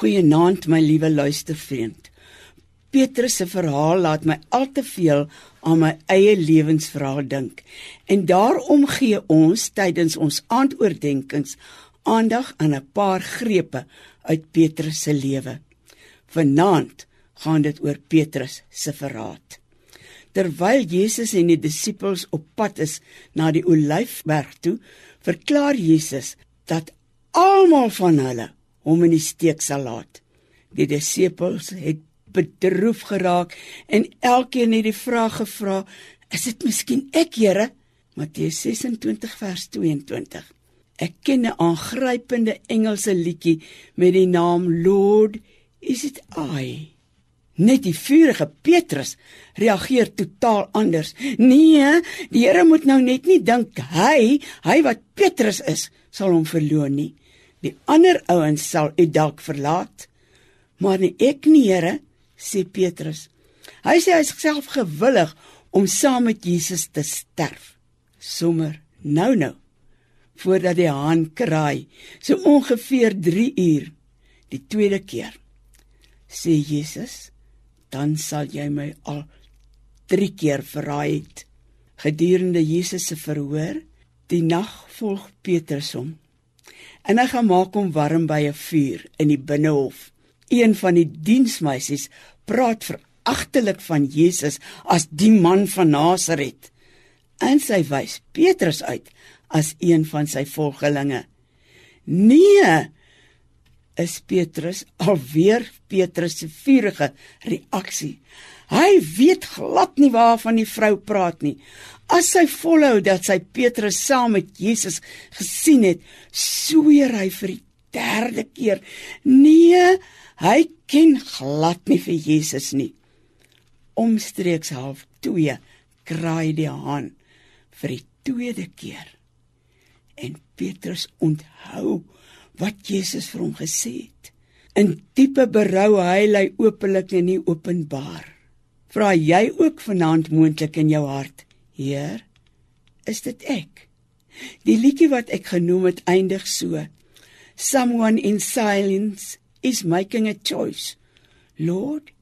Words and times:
Goeienaand 0.00 0.64
my 0.72 0.78
liewe 0.80 1.10
luistervriend. 1.12 2.06
Petrus 2.88 3.34
se 3.36 3.44
verhaal 3.44 3.98
laat 4.00 4.22
my 4.24 4.38
al 4.56 4.70
te 4.72 4.80
veel 4.80 5.26
aan 5.60 5.82
my 5.82 5.90
eie 6.08 6.38
lewensverhaal 6.40 7.26
dink. 7.28 7.58
En 8.08 8.22
daarom 8.24 8.86
gee 8.88 9.18
ons 9.28 9.66
tydens 9.76 10.14
ons 10.16 10.38
aandoordenkings 10.48 11.58
aandag 12.08 12.54
aan 12.56 12.72
'n 12.74 12.88
paar 12.96 13.20
grepe 13.20 13.84
uit 14.24 14.44
Petrus 14.50 15.02
se 15.02 15.12
lewe. 15.12 15.60
Vanaand 16.32 17.04
gaan 17.44 17.62
dit 17.62 17.82
oor 17.84 17.98
Petrus 18.08 18.62
se 18.70 18.92
verraad. 18.92 19.60
Terwyl 20.32 20.80
Jesus 20.80 21.34
en 21.34 21.46
die 21.46 21.60
disippels 21.60 22.24
op 22.30 22.46
pad 22.54 22.78
is 22.78 23.00
na 23.34 23.50
die 23.52 23.66
Olyfberg 23.66 24.54
toe, 24.60 24.78
verklaar 25.20 25.76
Jesus 25.76 26.36
dat 26.64 26.92
almal 27.30 27.90
van 27.90 28.18
hulle 28.18 28.48
hom 28.86 29.04
in 29.04 29.14
die 29.14 29.22
steek 29.22 29.62
sal 29.62 29.84
laat. 29.84 30.22
Die 30.74 30.86
disippels 30.86 31.72
het 31.74 32.00
bedroef 32.30 33.02
geraak 33.10 33.56
en 33.86 34.06
elkeen 34.20 34.72
het 34.72 34.86
die 34.86 34.96
vraag 34.96 35.40
gevra: 35.42 35.84
"Is 36.30 36.44
dit 36.44 36.64
miskien 36.64 37.08
ek, 37.12 37.34
Here?" 37.34 37.70
Matteus 38.14 38.60
26 38.60 39.36
vers 39.38 39.68
22. 39.68 40.44
Ek 41.00 41.14
ken 41.24 41.46
'n 41.46 41.56
aangrypende 41.56 42.58
Engelse 42.66 43.14
liedjie 43.14 43.62
met 43.94 44.12
die 44.12 44.26
naam 44.26 44.82
Lord, 44.84 45.38
is 45.80 46.04
it 46.04 46.20
I? 46.36 46.92
Net 47.54 47.82
die 47.82 47.96
vurige 47.96 48.50
Petrus 48.62 49.16
reageer 49.54 50.14
totaal 50.14 50.68
anders. 50.72 51.14
Nee, 51.36 52.00
die 52.30 52.44
Here 52.46 52.64
moet 52.64 52.84
nou 52.84 53.00
net 53.02 53.26
nie 53.26 53.40
dink 53.42 53.78
hy, 53.78 54.40
hy 54.64 54.82
wat 54.82 55.00
Petrus 55.14 55.60
is, 55.60 55.90
sal 56.10 56.32
hom 56.32 56.44
verloon 56.44 56.94
nie. 56.94 57.14
Die 57.64 57.74
ander 57.84 58.22
ouens 58.32 58.64
sal 58.72 58.92
u 58.96 59.06
dalk 59.06 59.42
verlaat, 59.44 60.06
maar 60.80 61.00
nie 61.00 61.14
ek 61.20 61.46
nie, 61.50 61.66
Here, 61.68 61.98
sê 62.36 62.64
Petrus. 62.64 63.28
Hy 63.84 63.98
sê 64.00 64.16
hy 64.16 64.24
is 64.24 64.32
self 64.36 64.70
gewillig 64.74 65.34
om 65.76 65.86
saam 65.88 66.28
met 66.30 66.44
Jesus 66.44 66.88
te 66.88 67.04
sterf. 67.06 67.74
Sommer 68.18 68.80
nou 69.04 69.34
nou 69.36 69.54
voordat 70.40 70.78
die 70.78 70.88
haan 70.88 71.26
kraai, 71.36 71.84
so 72.16 72.38
ongeveer 72.48 73.12
3 73.20 73.42
uur 73.60 73.90
die 74.48 74.62
tweede 74.72 75.02
keer. 75.04 75.34
Sê 76.30 76.54
Jesus, 76.56 77.28
dan 77.92 78.16
sal 78.16 78.48
jy 78.48 78.70
my 78.72 78.88
al 79.10 79.26
3 80.08 80.30
keer 80.40 80.64
verraai 80.64 81.20
het. 81.20 81.44
Gedurende 82.00 82.62
Jesus 82.64 83.10
se 83.10 83.18
verhoor, 83.20 83.82
die 84.32 84.40
nag 84.46 84.70
volg 84.96 85.28
Petrus 85.44 85.92
hom. 85.98 86.14
En 87.02 87.18
hy 87.18 87.26
gaan 87.30 87.48
maak 87.48 87.74
hom 87.74 87.92
warm 87.92 88.26
by 88.26 88.40
'n 88.48 88.54
vuur 88.54 89.06
in 89.18 89.28
die 89.28 89.38
binnehof. 89.38 90.10
Een 90.48 90.74
van 90.74 90.94
die 90.94 91.08
diensmeisies 91.10 92.08
praat 92.44 92.84
veragtelik 92.84 93.80
van 93.80 94.04
Jesus 94.04 94.58
as 94.84 95.06
die 95.10 95.30
man 95.30 95.66
van 95.66 95.90
Nasaret. 95.90 96.70
En 97.38 97.60
sy 97.60 97.82
wys 97.88 98.20
Petrus 98.32 98.82
uit 98.82 99.08
as 99.48 99.74
een 99.78 100.04
van 100.06 100.26
sy 100.26 100.44
volgelinge. 100.44 101.24
Nee, 102.04 102.90
is 103.98 104.20
Petrus 104.20 104.84
alweer 105.02 105.66
Petrus 105.90 106.38
se 106.40 106.48
vurige 106.48 107.10
reaksie. 107.44 108.18
Hy 108.70 109.00
weet 109.16 109.48
glad 109.56 109.98
nie 109.98 110.12
waarvan 110.14 110.60
die 110.60 110.68
vrou 110.68 110.94
praat 110.96 111.42
nie. 111.42 111.56
As 112.10 112.30
sy 112.34 112.46
volhou 112.50 113.00
dat 113.02 113.26
sy 113.26 113.40
Petrus 113.40 113.98
saam 113.98 114.36
met 114.38 114.54
Jesus 114.58 115.00
gesien 115.34 115.84
het, 115.86 116.00
sweer 116.30 117.16
hy 117.18 117.28
vir 117.34 117.54
die 117.56 117.62
derde 117.90 118.44
keer: 118.54 118.80
"Nee, 119.26 119.98
Hy 120.40 120.70
ken 120.88 121.18
glad 121.20 121.82
nie 121.90 121.98
vir 122.00 122.16
Jesus 122.16 122.70
nie. 122.72 122.94
Omstreeks 124.00 124.72
half 124.72 125.02
2 125.26 125.58
kraai 126.08 126.54
die 126.56 126.70
haan 126.72 127.10
vir 127.82 127.92
die 127.92 128.04
tweede 128.24 128.64
keer. 128.72 129.04
En 130.16 130.38
Petrus 130.56 131.10
onthou 131.20 131.98
wat 132.60 132.84
Jesus 132.86 133.30
vir 133.32 133.44
hom 133.46 133.54
gesê 133.58 133.94
het. 134.06 134.32
In 134.78 135.00
diepe 135.18 135.46
berou 135.50 135.98
hy 135.98 136.28
hy 136.30 136.46
openlik 136.62 137.12
en 137.16 137.26
nie 137.26 137.40
openbaar. 137.42 138.26
Vra 138.90 139.12
jy 139.14 139.50
ook 139.58 139.82
vanaand 139.82 140.30
moontlik 140.34 140.78
in 140.80 140.90
jou 140.90 141.04
hart, 141.06 141.44
Heer, 141.74 142.24
is 143.06 143.22
dit 143.24 143.44
ek? 143.50 143.86
Die 144.66 144.76
liedjie 144.78 145.10
wat 145.12 145.30
ek 145.34 145.52
genoem 145.54 145.90
het 145.90 146.02
eindig 146.10 146.46
so: 146.48 146.86
Someone 147.56 148.20
in 148.20 148.40
silence 148.40 149.38
is 149.62 149.84
making 149.84 150.28
a 150.28 150.34
choice. 150.34 150.96
Lord, 151.58 152.12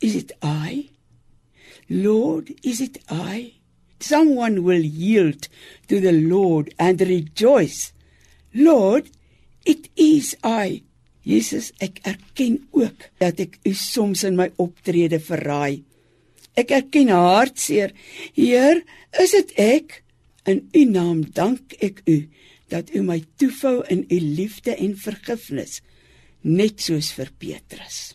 is 0.00 0.14
it 0.14 0.32
I? 0.42 0.90
Lord, 1.88 2.52
is 2.62 2.80
it 2.80 2.98
I? 3.08 3.54
Someone 4.00 4.64
will 4.64 4.84
yield 4.84 5.48
to 5.88 6.00
the 6.00 6.12
Lord 6.12 6.74
and 6.78 7.00
rejoice. 7.00 7.92
Lord, 8.52 9.10
it 9.64 9.90
is 9.96 10.34
I. 10.42 10.82
Jesus, 11.24 11.72
ek 11.80 12.02
erken 12.04 12.58
ook 12.76 13.08
dat 13.18 13.40
ek 13.40 13.58
u 13.64 13.72
soms 13.72 14.24
in 14.28 14.36
my 14.36 14.50
optrede 14.60 15.20
verraai. 15.24 15.82
Ek 16.54 16.70
erken 16.70 17.10
hartseer. 17.10 17.94
Heer, 18.36 18.82
is 19.20 19.32
dit 19.34 19.54
ek? 19.60 20.02
In 20.44 20.66
u 20.76 20.84
naam 20.84 21.24
dank 21.32 21.72
ek 21.80 22.02
u 22.04 22.18
dat 22.68 22.92
u 22.92 23.00
my 23.06 23.22
toefou 23.40 23.80
in 23.88 24.04
u 24.08 24.18
liefde 24.20 24.74
en 24.76 24.96
vergifnis 24.98 25.80
net 26.44 26.82
soos 26.84 27.10
vir 27.16 27.30
Petrus. 27.40 28.14